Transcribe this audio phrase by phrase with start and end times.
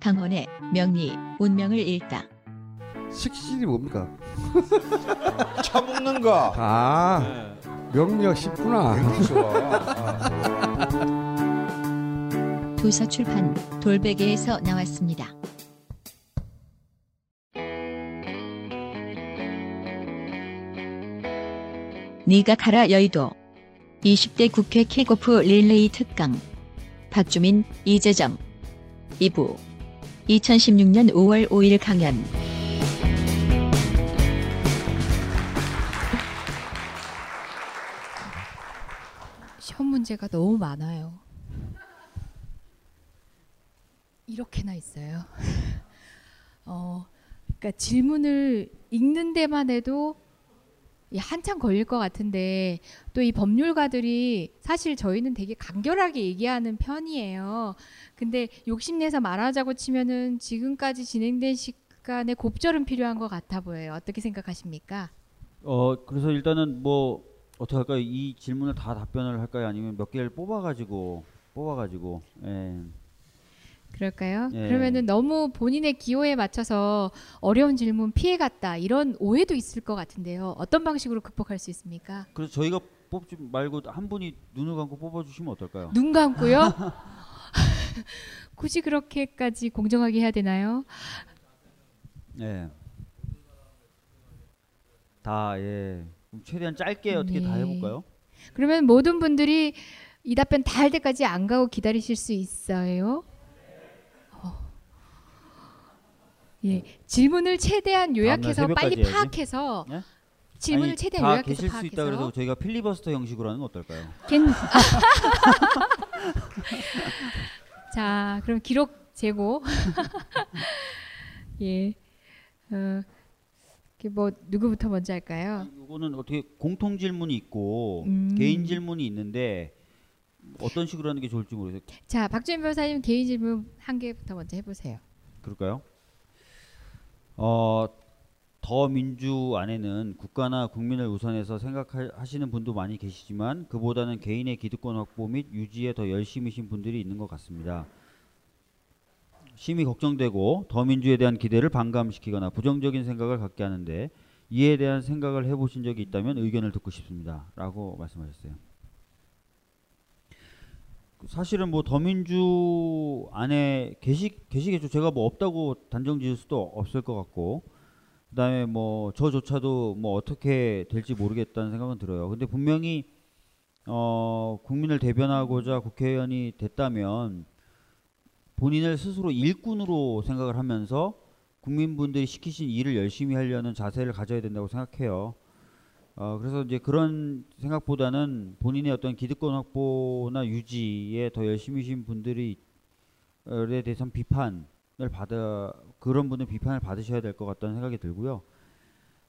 [0.00, 2.24] 강원의 명리 운명을 읽다.
[3.12, 4.08] 식신이 뭡니까?
[5.62, 6.52] 차 먹는 거.
[6.56, 7.54] 아
[7.92, 8.94] 명리학 쉽구나.
[8.94, 9.50] 굉장히 좋아.
[9.54, 11.08] 아.
[12.76, 15.26] 도서 출판 돌베개에서 나왔습니다.
[22.24, 23.30] 네가 가라 여의도
[24.04, 26.38] 20대 국회 킥오프 릴레이 특강
[27.10, 28.36] 박주민 이재정
[29.18, 29.56] 2부
[30.28, 32.14] 2016년 5월 5일 강연
[39.58, 41.18] 시험 문제가 너무 많아요.
[44.26, 45.24] 이렇게나 있어요.
[46.66, 47.06] 어,
[47.46, 50.27] 그러니까 질문을 읽는 데만 해도 이
[51.16, 52.80] 한참 걸릴 것 같은데
[53.14, 57.74] 또 이 법률가들이 사실 저희는 되게 간결하게 얘기하는 편이에요.
[58.14, 63.94] 근데 욕심내서 말하자고 치면은 지금까지 진행된 시간에 곱절은 필요한 것 같아 보여요.
[63.94, 65.10] 어떻게 생각하십니까?
[65.62, 67.24] 어 그래서 일단은 뭐
[67.58, 67.98] 어떻게 할까요?
[67.98, 69.66] 이 질문을 다 답변을 할까요?
[69.66, 72.80] 아니면 몇 개를 뽑아가지고 뽑아가지고 예.
[73.92, 74.50] 그럴까요?
[74.52, 74.68] 예.
[74.68, 77.10] 그러면은 너무 본인의 기호에 맞춰서
[77.40, 80.54] 어려운 질문 피해갔다 이런 오해도 있을 것 같은데요.
[80.58, 82.26] 어떤 방식으로 극복할 수 있습니까?
[82.32, 82.78] 그래서 저희가
[83.10, 85.90] 뽑지 말고 한 분이 눈을 감고 뽑아주시면 어떨까요?
[85.94, 86.60] 눈 감고요?
[88.54, 90.84] 굳이 그렇게까지 공정하게 해야 되나요?
[92.40, 92.68] 예.
[95.22, 96.04] 다 예.
[96.44, 97.60] 최대한 짧게 어떻게 다 네.
[97.62, 98.04] 해볼까요?
[98.52, 99.72] 그러면 모든 분들이
[100.22, 103.24] 이 답변 다 할 때까지 안 가고 기다리실 수 있어요?
[104.32, 104.52] 어.
[106.64, 109.12] 예, 질문을 최대한 요약해서 빨리 해야지.
[109.12, 110.02] 파악해서 예?
[110.58, 113.66] 질문을 아니, 최대한 다 요약해서 계실 수 파악해서 있다 그래서 저희가 필리버스터 형식으로 하는 건
[113.66, 114.08] 어떨까요?
[114.28, 114.46] 괜...
[117.94, 119.62] 자, 그럼 기록 재고.
[121.62, 121.94] 예.
[122.70, 123.02] 어,
[124.12, 125.66] 뭐 누구부터 먼저 할까요?
[125.84, 128.34] 이거는 어떻게 공통 질문이 있고 음.
[128.36, 129.74] 개인 질문이 있는데
[130.60, 131.98] 어떤 식으로 하는 게 좋을지 모르겠어요.
[132.06, 134.98] 자, 박주현 변호사님 개인 질문 한 개부터 먼저 해보세요.
[135.42, 135.82] 그럴까요?
[137.40, 137.86] 어,
[138.60, 145.46] 더 민주 안에는 국가나 국민을 우선해서 생각하시는 분도 많이 계시지만 그보다는 개인의 기득권 확보 및
[145.52, 147.86] 유지에 더 열심이신 분들이 있는 것 같습니다.
[149.54, 154.10] 심히 걱정되고 더 민주에 대한 기대를 반감시키거나 부정적인 생각을 갖게 하는데
[154.50, 158.67] 이에 대한 생각을 해보신 적이 있다면 의견을 듣고 싶습니다.라고 말씀하셨어요.
[161.26, 164.88] 사실은 뭐 더민주 안에 계시 계시겠죠.
[164.88, 167.64] 제가 뭐 없다고 단정 지을 수도 없을 것 같고
[168.30, 172.28] 그다음에 뭐 저조차도 뭐 어떻게 될지 모르겠다는 생각은 들어요.
[172.28, 173.04] 근데 분명히
[173.86, 177.46] 어 국민을 대변하고자 국회의원이 됐다면
[178.56, 181.14] 본인을 스스로 일꾼으로 생각을 하면서
[181.60, 185.34] 국민분들이 시키신 일을 열심히 하려는 자세를 가져야 된다고 생각해요.
[186.20, 192.58] 어, 그래서 이제 그런 생각보다는 본인의 어떤 기득권 확보나 유지에 더 열심히신 분들이
[193.46, 198.42] 에 대해서는 비판을 받아 그런 분들 비판을 받으셔야 될 것 같다는 생각이 들고요.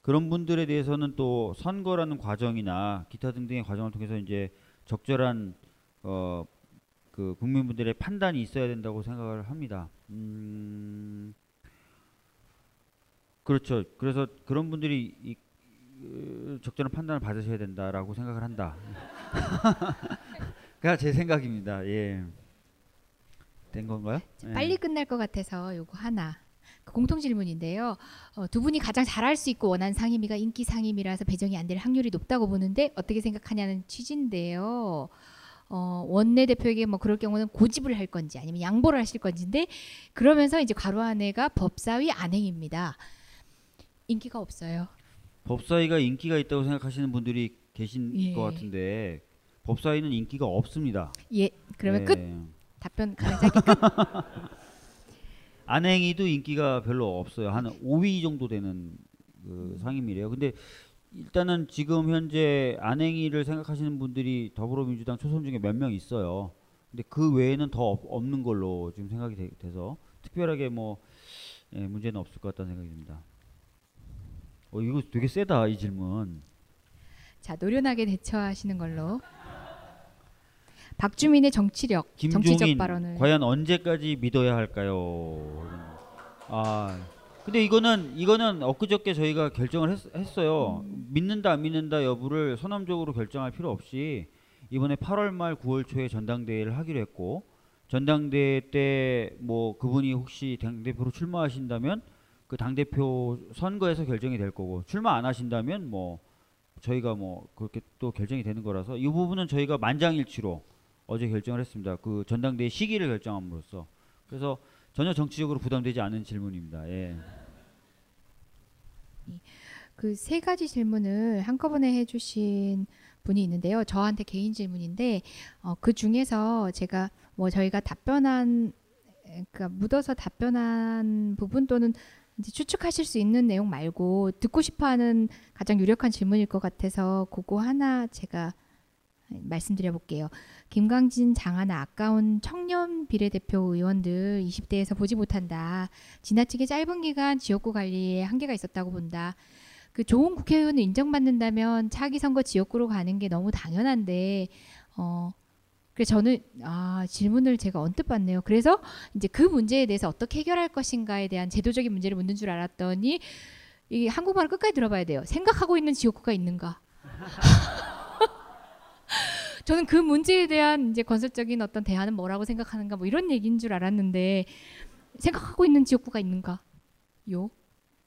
[0.02, 4.52] 그런 분들에 대해서는 또 선거라는 과정이나 기타 등등의 과정을 통해서 이제
[4.86, 5.54] 적절한
[6.02, 6.44] 어,
[7.12, 9.90] 그 국민분들의 판단이 있어야 된다고 생각을 합니다.
[10.10, 11.36] 음,
[13.44, 13.84] 그렇죠.
[14.00, 15.38] 그래서 그런 분들이
[16.64, 18.76] 적절한 판단을 받으셔야 된다라고 생각을 한다.
[20.80, 21.86] 그가 제 생각입니다.
[21.86, 22.24] 예.
[23.72, 24.20] 된 건가요?
[24.48, 24.54] 예.
[24.54, 26.38] 빨리 끝날 것 같아서 요거 하나.
[26.84, 27.98] 그 공통 질문인데요.
[28.36, 32.10] 어, 두 분이 가장 잘할 수 있고 원하는 상임위가 인기 상임위라서 배정이 안 될 확률이
[32.12, 35.10] 높다고 보는데 어떻게 생각하냐는 취지인데요.
[35.68, 39.68] 어, 원내대표에게 뭐 그럴 경우는 고집을 할 건지 아니면 양보를 하실 건지인데
[40.14, 42.98] 그러면서 이제 안에가 법사위 안행입니다.
[44.08, 44.88] 인기가 없어요.
[45.46, 48.34] 법사위가 인기가 있다고 생각하시는 분들이 계신 예.
[48.34, 49.22] 것 같은데
[49.64, 51.12] 법사위는 인기가 없습니다.
[51.34, 52.06] 예, 그러면 예.
[52.06, 52.20] 끝.
[52.80, 53.80] 답변 가장 짧게 끝.
[55.66, 57.50] 안행이도 인기가 별로 없어요.
[57.50, 58.98] 한 5위 정도 되는
[59.44, 60.30] 그 상임이래요.
[60.30, 60.54] 근데
[61.14, 66.52] 일단은 지금 현재 안행이를 생각하시는 분들이 더불어민주당 초선 중에 몇 명 있어요.
[66.92, 70.98] 근데 그 외에는 더 없- 없는 걸로 지금 생각이 돼, 서 특별하게 뭐
[71.76, 73.22] 예, 문제는 없을 것 같다는 생각이 듭니다.
[74.72, 76.42] 어 이거 되게 세다 이 질문.
[77.42, 79.20] 자 노련하게 대처하시는 걸로.
[80.98, 85.66] 박주민의 정치력, 정치적 발언을 과연 언제까지 믿어야 할까요?
[86.50, 87.00] 아
[87.46, 93.72] 근데 이거는 이거는 엊그저께 저희가 결정을 했, 어요 믿는다 안 믿는다 여부를 선언적으로 결정할 필요
[93.72, 94.28] 없이
[94.72, 97.44] 이번에 8월 말 9월 초에 전당대회를 하기로 했고
[97.88, 102.02] 전당대회 때 뭐 그분이 혹시 당 대표로 출마하신다면
[102.50, 106.20] 그 당 대표 선거에서 결정이 될 거고 출마 안 하신다면 뭐
[106.82, 110.64] 저희가 뭐 그렇게 또 결정이 되는 거라서 이 부분은 저희가 만장일치로
[111.06, 111.98] 어제 결정을 했습니다.
[111.98, 113.86] 그 전당대회 시기를 결정함으로써
[114.28, 114.58] 그래서
[114.94, 116.90] 전혀 정치적으로 부담되지 않은 질문입니다.
[116.90, 117.16] 예.
[119.96, 122.88] 그 세 가지 질문을 한꺼번에 해주신
[123.24, 123.84] 분이 있는데요.
[123.84, 125.22] 저한테 개인 질문인데
[125.62, 128.72] 어, 그 중에서 제가 뭐 저희가 답변한
[129.24, 131.94] 그러니까 묻어서 답변한 부분 또는
[132.40, 138.08] 이제 추측하실 수 있는 내용 말고 듣고 싶어하는 가장 유력한 질문일 것 같아서 그거 하나
[138.08, 138.54] 제가
[139.28, 140.30] 말씀드려 볼게요.
[140.70, 145.90] 김광진, 장하나 아까운 청년 비례대표 의원들 20대에서 보지 못한다.
[146.22, 149.36] 지나치게 짧은 기간 지역구 관리에 한계가 있었다고 본다.
[149.92, 154.48] 그 좋은 국회의원을 인정받는다면 차기 선거 지역구로 가는 게 너무 당연한데
[154.98, 155.34] 어
[156.00, 158.42] 그래서 저는 아 질문을 제가 언뜻 받네요.
[158.44, 158.80] 그래서
[159.16, 163.20] 이제 그 문제에 대해서 어떻게 해결할 것인가에 대한 제도적인 문제를 묻는 줄 알았더니
[163.90, 165.24] 이 한국말을 끝까지 들어봐야 돼요.
[165.26, 166.80] 생각하고 있는 지역구가 있는가?
[169.66, 174.46] 저는 그 문제에 대한 이제 건설적인 어떤 대안은 뭐라고 생각하는가 뭐 이런 얘기인 줄 알았는데
[175.18, 176.62] 생각하고 있는 지역구가 있는가?
[177.34, 177.50] 요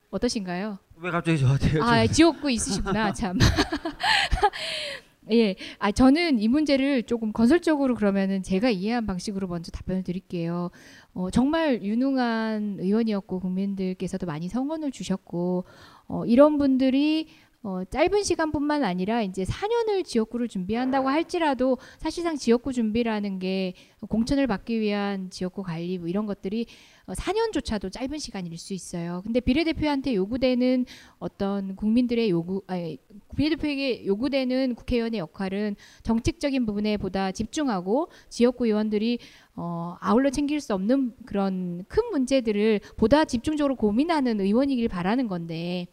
[0.09, 0.79] 어떠신가요?
[0.97, 1.83] 왜 갑자기 저한테요?
[1.83, 3.37] 아, 지옥구 있으시구나, 참.
[5.31, 5.55] 예.
[5.79, 10.71] 아, 저는 이 문제를 조금 건설적으로 그러면은 제가 이해한 방식으로 먼저 답변을 드릴게요.
[11.15, 15.65] 어, 정말 유능한 의원이었고 국민들께서도 많이 성원을 주셨고
[16.09, 17.29] 어, 이런 분들이
[17.65, 23.75] 어, 짧은 시간뿐만 아니라 이제 4년을 지역구를 준비한다고 할지라도 사실상 지역구 준비라는 게
[24.09, 26.67] 공천을 받기 위한 지역구 관리 뭐 이런 것들이
[27.07, 29.23] 어, 4년조차도 짧은 시간일 수 있어요.
[29.25, 30.87] 근데 비례대표한테 요구되는
[31.21, 32.99] 어떤 국민들의 요구, 아니,
[33.37, 39.21] 비례대표에게 요구되는 국회의원의 역할은 정책적인 부분에 보다 집중하고 지역구 의원들이
[39.55, 45.87] 어, 아울러 챙길 수 없는 그런 큰 문제들을 보다 집중적으로 고민하는 의원이길 바라는 건데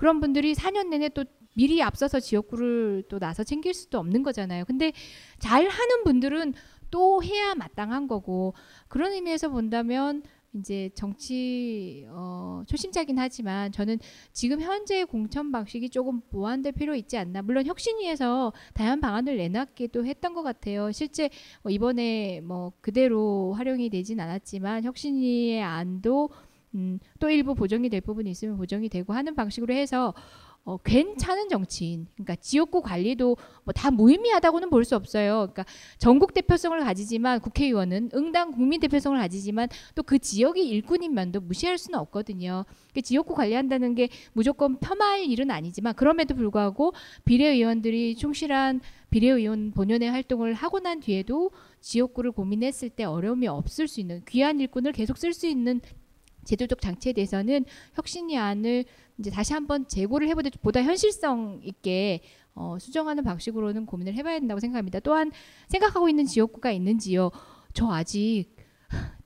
[0.00, 4.64] 그런 분들이 4년 내내 또 미리 앞서서 지역구를 또 나서 챙길 수도 없는 거잖아요.
[4.64, 4.92] 근데
[5.38, 6.54] 잘 하는 분들은
[6.90, 8.54] 또 해야 마땅한 거고
[8.88, 10.22] 그런 의미에서 본다면
[10.54, 13.98] 이제 정치 어, 초심자긴 하지만 저는
[14.32, 17.42] 지금 현재 공천 방식이 조금 보완될 필요 있지 않나.
[17.42, 20.92] 물론 혁신위에서 다양한 방안을 내놨기도 했던 것 같아요.
[20.92, 21.28] 실제
[21.62, 26.30] 뭐 이번에 뭐 그대로 활용이 되진 않았지만 혁신위의 안도
[26.74, 30.14] 음, 또 일부 보정이 될 부분이 있으면 보정이 되고 하는 방식으로 해서
[30.62, 35.48] 어, 괜찮은 정치인, 그러니까 지역구 관리도 뭐 다 무의미하다고는 볼 수 없어요.
[35.50, 35.64] 그러니까
[35.96, 41.98] 전국 대표성을 가지지만 국회의원은 응당 국민 대표성을 가지지만 또 그 지역의 일꾼인 면도 무시할 수는
[42.00, 42.66] 없거든요.
[42.94, 46.92] 그 지역구 관리한다는 게 무조건 폄하할 일은 아니지만 그럼에도 불구하고
[47.24, 51.50] 비례의원들이 충실한 비례의원 본연의 활동을 하고 난 뒤에도
[51.80, 55.80] 지역구를 고민했을 때 어려움이 없을 수 있는 귀한 일꾼을 계속 쓸 수 있는
[56.50, 57.64] 제도적 장치에 대해서는
[57.94, 58.84] 혁신이 안을
[59.18, 62.20] 이제 다시 한번 재고를 해보되 보다 현실성 있게
[62.54, 65.00] 어, 수정하는 방식으로는 고민을 해봐야 된다고 생각합니다.
[65.00, 65.30] 또한
[65.68, 67.30] 생각하고 있는 지역구가 있는지요.
[67.72, 68.46] 저 아직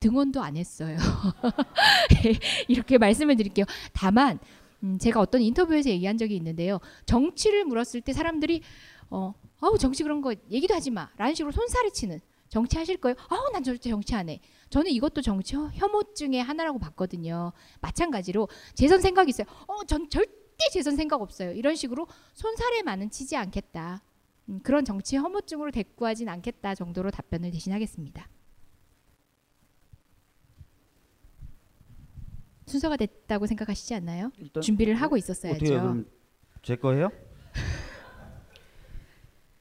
[0.00, 0.99] 등원도 안 했어요.
[2.69, 3.64] 이렇게 말씀을 드릴게요.
[3.95, 4.38] 다만
[4.83, 6.78] 음, 제가 어떤 인터뷰에서 얘기한 적이 있는데요.
[7.07, 8.61] 정치를 물었을 때 사람들이
[9.09, 11.09] 어, 아우 정치 그런 거 얘기도 하지 마.
[11.16, 12.21] 라는 식으로 손살이 치는
[12.54, 13.16] 정치 하실 거예요?
[13.30, 14.40] 아우 난 절대 정치 안 해.
[14.70, 17.52] 저는 이것도 정치 혐오증의 하나라고 봤거든요.
[17.80, 19.44] 마찬가지로 재선 생각 있어요.
[19.66, 20.32] 어, 전 절대
[20.70, 21.50] 재선 생각 없어요.
[21.50, 24.02] 이런 식으로 손살에 많은 치지 않겠다.
[24.50, 28.28] 음, 그런 정치 혐오증으로 대꾸하진 않겠다 정도로 답변을 대신하겠습니다.
[32.66, 34.30] 순서가 됐다고 생각하시지 않나요?
[34.62, 35.56] 준비를 하고 있었어야죠.
[35.56, 36.06] 어떻게 그럼
[36.62, 37.11] 제 거예요?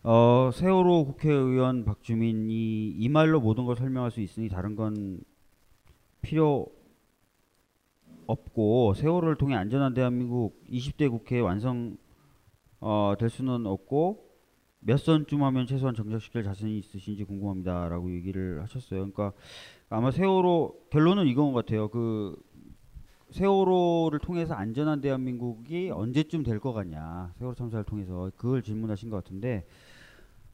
[0.03, 5.21] 어 세월호 국회의원 박주민이 이 말로 모든 걸 설명할 수 있으니 다른 건
[6.21, 6.67] 필요
[8.27, 11.95] 없고 세월호를 통해 안전한 대한민국 20대 국회 완성
[12.81, 14.29] 어, 될 수는 없고
[14.81, 18.99] 몇 선쯤 하면 최소한 정착시킬 자신이 있으신지 궁금합니다라고 얘기를 하셨어요.
[18.99, 19.31] 그러니까
[19.89, 21.87] 아마 세월호 결론은 이건 것 같아요.
[21.87, 22.35] 그
[23.31, 29.65] 세월호를 통해서 안전한 대한민국이 언제쯤 될 것 같냐 세월호 참사를 통해서 그걸 질문하신 것 같은데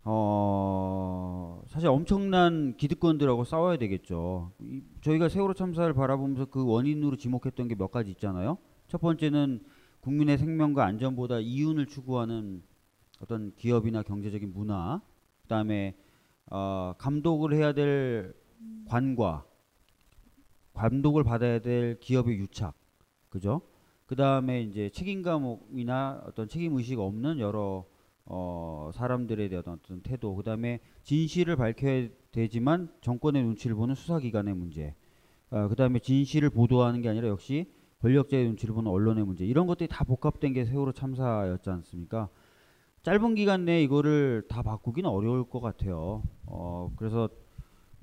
[0.03, 4.51] 어 사실 엄청난 기득권들하고 싸워야 되겠죠.
[4.61, 8.57] 이, 저희가 세월호 참사를 바라보면서 그 원인으로 지목했던 게 몇 가지 있잖아요.
[8.87, 9.61] 첫 번째는
[10.01, 12.63] 국민의 생명과 안전보다 이윤을 추구하는
[13.21, 15.01] 어떤 기업이나 경제적인 문화,
[15.43, 15.95] 그다음에
[16.49, 18.33] 어, 감독을 해야 될
[18.87, 19.45] 관과
[20.73, 22.73] 감독을 받아야 될 기업의 유착,
[23.29, 23.61] 그죠?
[24.05, 27.85] 그 다음에 이제 책임감이나 어떤 책임 의식 없는 여러
[28.29, 34.95] 어, 사람들에 대한 어떤 태도, 그 다음에 진실을 밝혀야 되지만 정권의 눈치를 보는 수사기관의 문제,
[35.51, 37.71] 어, 그 다음에 진실을 보도하는 게 아니라 역시
[38.01, 42.29] 권력자의 눈치를 보는 언론의 문제, 이런 것들이 다 복합된 게 세월호 참사였지 않습니까?
[43.03, 46.23] 짧은 기간 내에 이거를 다 바꾸기는 어려울 것 같아요.
[46.45, 47.29] 어, 그래서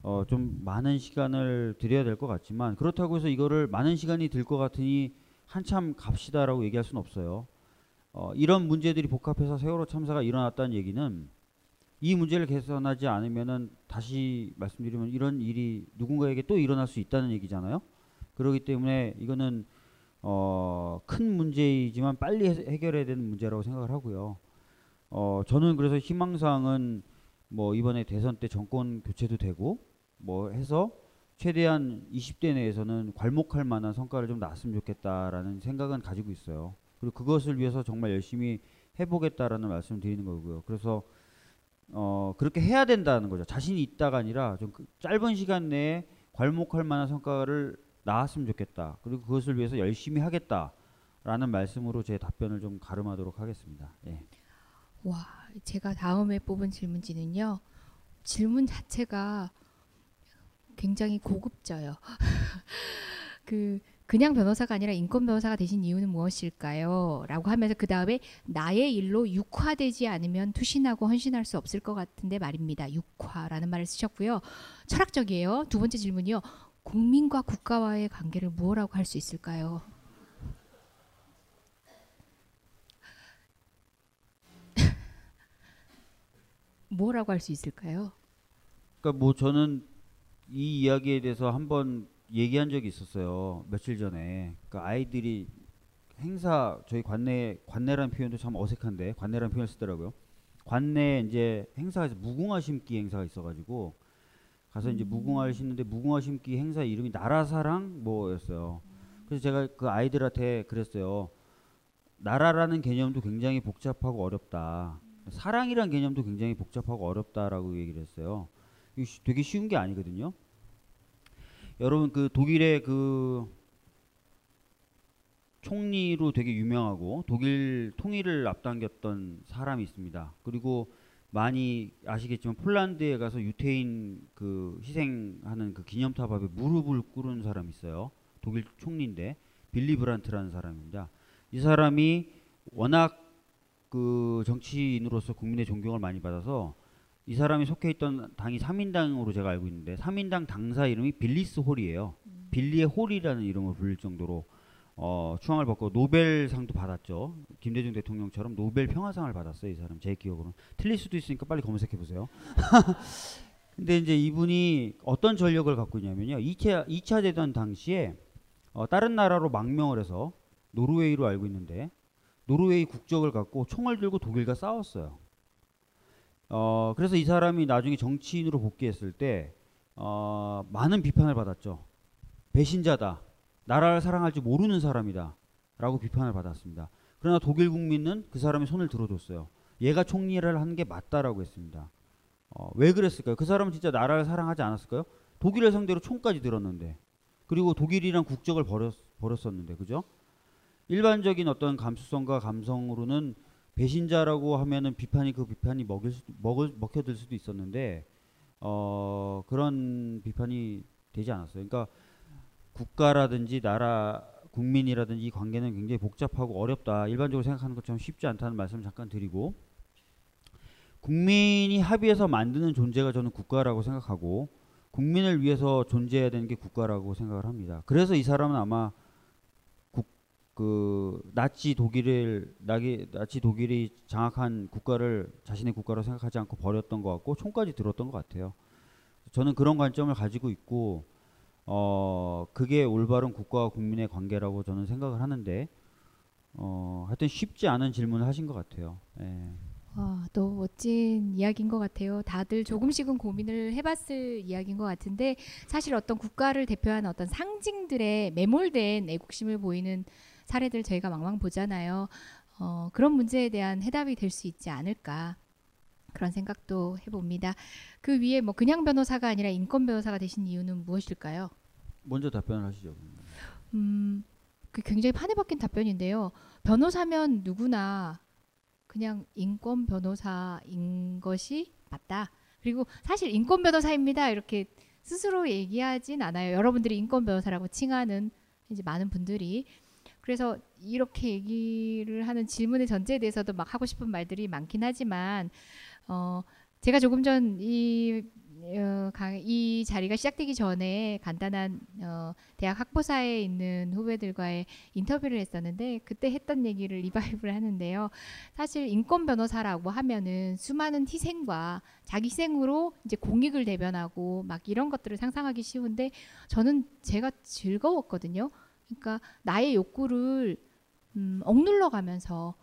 [0.03, 4.57] 어, 좀 많은 시간을 들여야 될 것 같지만 그렇다고 해서 이거를 많은 시간이 들 것
[4.57, 5.15] 같으니
[5.47, 7.47] 한참 갑시다라고 얘기할 수는 없어요.
[8.19, 11.29] 어, 이런 문제들이 복합해서 세월호 참사가 일어났다는 얘기는
[12.01, 17.83] 이 문제를 개선하지 않으면은 다시 말씀드리면 이런 일이 누군가에게 또 일어날 수 있다는 얘기잖아요.
[18.35, 19.67] 그렇기 때문에 이거는
[20.23, 24.39] 어, 큰 문제이지만 빨리 해- 해결해야 되는 문제라고 생각을 하고요.
[25.11, 27.03] 어, 저는 그래서 희망사항은
[27.49, 29.79] 뭐 이번에 대선 때 정권 교체도 되고
[30.17, 30.91] 뭐 해서
[31.37, 36.75] 최대한 20대 내에서는 괄목할 만한 성과를 좀 났으면 좋겠다라는 생각은 가지고 있어요.
[37.07, 38.59] 그리고 그것을 위해서 정말 열심히
[38.99, 40.63] 해보겠다라는 말씀을 드리는 거고요.
[40.63, 41.05] 그래서
[41.93, 43.45] 어 그렇게 해야 된다는 거죠.
[43.45, 48.99] 자신이 있다가 아니라 좀 그 짧은 시간 내에 괄목할 만한 성과를 나왔으면 좋겠다.
[49.03, 53.93] 그리고 그것을 위해서 열심히 하겠다라는 말씀으로 제 답변을 좀 가름하도록 하겠습니다.
[54.09, 54.21] 예.
[55.05, 55.25] 와,
[55.63, 57.61] 제가 다음에 뽑은 질문지는요.
[58.25, 59.53] 질문 자체가
[60.77, 61.95] 굉장히 고급져요.
[63.45, 67.25] 그 그냥 변호사가 아니라 인권 변호사가 되신 이유는 무엇일까요?
[67.29, 72.91] 라고 하면서 그 다음에 나의 일로 육화되지 않으면 투신하고 헌신할 수 없을 것 같은데 말입니다.
[72.93, 74.41] 육화라는 말을 쓰셨고요.
[74.87, 75.67] 철학적이에요.
[75.69, 76.41] 두 번째 질문이요.
[76.85, 79.83] 국민과 국가와의 관계를 무엇라고 할 수 있을까요?
[86.89, 88.13] 뭐라고 할 수 있을까요?
[89.01, 89.87] 그러니까 뭐 저는
[90.53, 93.65] 이 이야기에 대해서 한번 얘기한 적이 있었어요.
[93.71, 94.57] 며칠 전에.
[94.69, 95.49] 그러니까 아이들이
[96.21, 100.13] 행사 저희 관내 관내라는 표현도 참 어색한데 관내라는 표현을 쓰더라고요.
[100.65, 103.95] 관내 이제 행사에서 무궁화 심기 행사가 있어가지고
[104.71, 108.83] 가서 이제 무궁화를 심는데 무궁화 심기 행사 이름이 나라사랑 뭐였어요.
[109.27, 111.31] 그래서 제가 그 아이들한테 그랬어요.
[112.19, 115.01] 나라라는 개념도 굉장히 복잡하고 어렵다.
[115.31, 118.49] 사랑이란 개념도 굉장히 복잡하고 어렵다라고 얘기를 했어요.
[119.25, 120.33] 되게 쉬운 게 아니거든요.
[121.79, 123.47] 여러분 그 독일의 그
[125.61, 130.33] 총리로 되게 유명하고 독일 통일을 앞당겼던 사람이 있습니다.
[130.43, 130.91] 그리고
[131.31, 138.11] 많이 아시겠지만 폴란드에 가서 유태인 그 희생하는 그 기념탑 앞에 무릎을 꿇은 사람이 있어요.
[138.41, 139.37] 독일 총리인데
[139.71, 141.11] 빌리 브란트라는 사람입니다.
[141.53, 142.31] 이 사람이
[142.73, 143.23] 워낙
[143.91, 146.75] 그 정치인으로서 국민의 존경을 많이 받아서
[147.29, 152.15] 이 사람이 속해 있던 당이 사민당으로 제가 알고 있는데 사민당 당사 이름이 빌리스 홀이에요.
[152.53, 154.45] 빌리의 홀이라는 이름을 불릴 정도로
[154.95, 157.37] 어, 추앙을 받고 노벨상도 받았죠.
[157.59, 159.73] 김대중 대통령처럼 노벨 평화상을 받았어요.
[159.73, 162.29] 이 사람 제 기억으로는 틀릴 수도 있으니까 빨리 검색해 보세요.
[163.75, 166.37] 근데 이제 이분이 어떤 전력을 갖고 있냐면요.
[166.37, 168.17] 2차 2차 대전 당시에
[168.73, 170.33] 어, 다른 나라로 망명을 해서
[170.71, 171.91] 노르웨이로 알고 있는데
[172.47, 175.26] 노르웨이 국적을 갖고 총을 들고 독일과 싸웠어요.
[176.49, 179.55] 어, 그래서 이 사람이 나중에 정치인으로 복귀했을 때
[179.95, 181.85] 어, 많은 비판을 받았죠.
[182.53, 183.21] 배신자다.
[183.65, 185.37] 나라를 사랑할 줄 모르는 사람이다.
[185.79, 186.89] 라고 비판을 받았습니다.
[187.19, 189.49] 그러나 독일 국민은 그 사람의 손을 들어줬어요.
[189.81, 191.91] 얘가 총리를 하는 게 맞다라고 했습니다.
[192.51, 193.37] 어, 왜 그랬을까요?
[193.37, 195.05] 그 사람은 진짜 나라를 사랑하지 않았을까요?
[195.39, 196.97] 독일을 상대로 총까지 들었는데
[197.47, 200.05] 그리고 독일이란 국적을 버렸, 버렸었는데 그죠?
[200.89, 203.35] 일반적인 어떤 감수성과 감성으로는
[203.77, 208.07] 배신자라고 하면은 비판이 그 비판이 먹일 수, 먹을 먹혀들 수도 있었는데
[208.61, 211.67] 어, 그런 비판이 되지 않았어요.
[211.67, 211.87] 그러니까
[212.73, 217.07] 국가라든지 나라 국민이라든지 이 관계는 굉장히 복잡하고 어렵다.
[217.09, 219.55] 일반적으로 생각하는 것처럼 쉽지 않다는 말씀을 잠깐 드리고
[221.01, 224.49] 국민이 합의해서 만드는 존재가 저는 국가라고 생각하고
[224.91, 227.83] 국민을 위해서 존재해야 되는 게 국가라고 생각을 합니다.
[227.85, 229.06] 그래서 이 사람은 아마 국,
[230.57, 237.35] 그 나치 독일을 나기 나치 독일이 장악한 국가를 자신의 국가로 생각하지 않고 버렸던 것 같고
[237.35, 238.55] 총까지 들었던 것 같아요.
[239.33, 241.05] 저는 그런 관점을 가지고 있고
[241.67, 245.69] 어 그게 올바른 국가와 국민의 관계라고 저는 생각을 하는데
[246.55, 248.99] 어 하여튼 쉽지 않은 질문을 하신 것 같아요.
[249.21, 249.53] 예.
[249.95, 252.23] 와, 또 멋진 이야기인 것 같아요.
[252.23, 255.37] 다들 조금씩은 고민을 해봤을 이야기인 것 같은데
[255.67, 260.07] 사실 어떤 국가를 대표하는 어떤 상징들의 매몰된 애국심을 보이는
[260.47, 262.09] 사례들 저희가 왕왕 보잖아요.
[262.59, 265.37] 어, 그런 문제에 대한 해답이 될 수 있지 않을까
[266.15, 267.55] 그런 생각도 해봅니다.
[268.01, 271.51] 그 위에 뭐 그냥 변호사가 아니라 인권 변호사가 되신 이유는 무엇일까요?
[272.05, 272.97] 먼저 답변을 하시죠.
[273.75, 274.25] 음,
[274.71, 276.33] 그 굉장히 판에 박힌 답변인데요.
[276.63, 278.21] 변호사면 누구나
[278.87, 282.31] 그냥 인권 변호사인 것이 맞다.
[282.63, 284.31] 그리고 사실 인권 변호사입니다.
[284.31, 284.67] 이렇게
[285.03, 286.55] 스스로 얘기하진 않아요.
[286.55, 288.31] 여러분들이 인권 변호사라고 칭하는
[288.71, 289.67] 이제 많은 분들이
[290.27, 295.51] 그래서 이렇게 얘기를 하는 질문의 전제에 대해서도 막 하고 싶은 말들이 많긴 하지만
[296.09, 296.43] 어
[296.81, 298.23] 제가 조금 전이
[298.63, 306.33] 어, 강- 이 자리가 시작되기 전에 간단한 어, 대학 학보사에 있는 후배들과의 인터뷰를 했었는데 그때
[306.33, 308.11] 했던 얘기를 revive를 하는데요.
[308.57, 315.63] 사실 인권 변호사라고 하면은 수많은 희생과 자기 희생으로 이제 공익을 대변하고 막 이런 것들을 상상하기
[315.63, 316.11] 쉬운데
[316.49, 318.51] 저는 제가 즐거웠거든요.
[318.89, 320.57] 그러니까 나의 욕구를
[321.17, 322.55] 음, 억눌러 가면서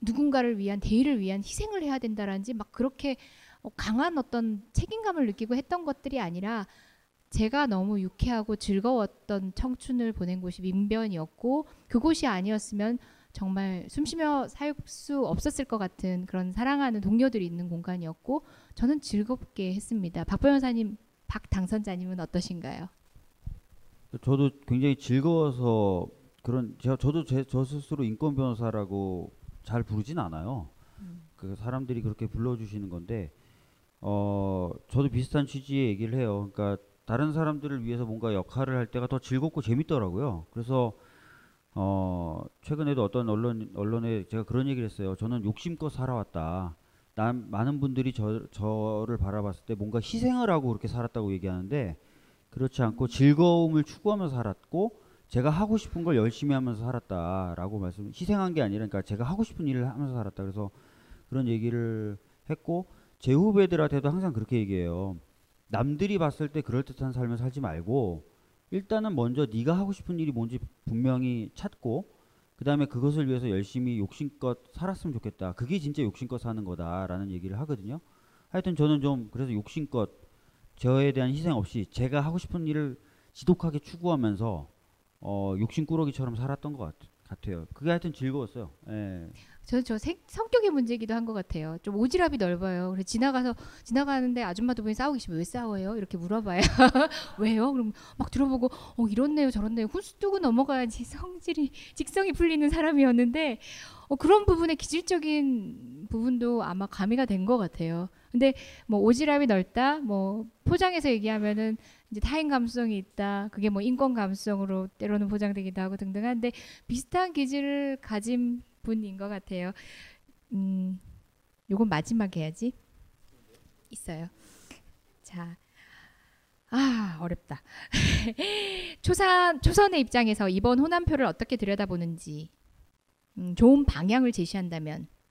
[0.00, 3.16] 누군가를 위한 대의를 위한 희생을 해야 된다라든지 막 그렇게
[3.62, 6.66] 어, 강한 어떤 책임감을 느끼고 했던 것들이 아니라
[7.30, 12.98] 제가 너무 유쾌하고 즐거웠던 청춘을 보낸 곳이 민변이었고 그곳이 아니었으면
[13.32, 18.44] 정말 숨쉬며 살 수 없었을 것 같은 그런 사랑하는 동료들이 있는 공간이었고
[18.76, 20.22] 저는 즐겁게 했습니다.
[20.24, 22.88] 박 변호사님, 박 당선자님은 어떠신가요?
[24.20, 26.08] 저도 굉장히 즐거워서
[26.42, 30.68] 그런 제가 저도 제 저 스스로 인권 변호사라고 잘 부르진 않아요.
[31.36, 33.32] 그 사람들이 그렇게 불러주시는 건데
[34.00, 36.50] 어 저도 비슷한 취지의 얘기를 해요.
[36.52, 40.46] 그러니까 다른 사람들을 위해서 뭔가 역할을 할 때가 더 즐겁고 재밌더라고요.
[40.50, 40.92] 그래서
[41.74, 45.16] 어 최근에도 어떤 언론 언론에 제가 그런 얘기를 했어요.
[45.16, 46.76] 저는 욕심껏 살아왔다.
[47.16, 51.96] 난 많은 분들이 저 저를 바라봤을 때 뭔가 희생을 하고 그렇게 살았다고 얘기하는데
[52.54, 58.62] 그렇지 않고 즐거움을 추구하면서 살았고 제가 하고 싶은 걸 열심히 하면서 살았다라고 말씀 희생한 게
[58.62, 60.42] 아니라 그러니까 제가 하고 싶은 일을 하면서 살았다.
[60.42, 60.70] 그래서
[61.28, 62.16] 그런 얘기를
[62.48, 62.86] 했고
[63.18, 65.18] 제 후배들한테도 항상 그렇게 얘기해요.
[65.66, 68.24] 남들이 봤을 때 그럴듯한 삶을 살지 말고
[68.70, 72.12] 일단은 먼저 네가 하고 싶은 일이 뭔지 분명히 찾고
[72.54, 75.54] 그 다음에 그것을 위해서 열심히 욕심껏 살았으면 좋겠다.
[75.54, 78.00] 그게 진짜 욕심껏 사는 거다라는 얘기를 하거든요.
[78.48, 80.23] 하여튼 저는 좀 그래서 욕심껏
[80.76, 82.96] 저에 대한 희생 없이 제가 하고 싶은 일을
[83.32, 84.68] 지독하게 추구하면서
[85.20, 86.94] 어, 욕심꾸러기처럼 살았던 것 같,
[87.28, 87.66] 같아요.
[87.74, 88.70] 그게 하여튼 즐거웠어요.
[88.90, 89.26] 예.
[89.64, 91.78] 저는 저 생- 성격의 문제이기도 한 것 같아요.
[91.82, 92.90] 좀 오지랖이 넓어요.
[92.90, 95.96] 그래서 지나가서 지나가는데 아줌마 두 분이 싸우기 싫으면 왜 싸워요?
[95.96, 96.60] 이렇게 물어봐요.
[97.40, 97.72] 왜요?
[97.72, 99.86] 그럼 막 들어보고 어 이렇네요 저렇네요.
[99.86, 103.58] 훈수 뜨고 넘어가야지 성질이 직성이 풀리는 사람이었는데
[104.08, 108.10] 어, 그런 부분에 기질적인 부분도 아마 가미가 된 것 같아요.
[108.34, 108.52] 근데
[108.88, 111.76] 뭐 오지랖이 넓다, 뭐 포장해서 얘기하면은
[112.10, 113.48] 이제 타인 감성이 있다.
[113.52, 116.50] 그게 뭐 인권 감성으로 때로는 포장되기도 하고 등등한데
[116.88, 119.70] 비슷한 기질을 가진 분인 것 같아요.
[120.52, 120.98] 음,
[121.70, 122.72] 요건 마지막 해야지.
[123.90, 124.28] 있어요.
[125.22, 125.56] 자,
[126.70, 127.62] 아 어렵다.
[129.00, 132.50] 초선 초선의 입장에서 이번 호남표를 어떻게 들여다보는지
[133.38, 135.06] 음, 좋은 방향을 제시한다면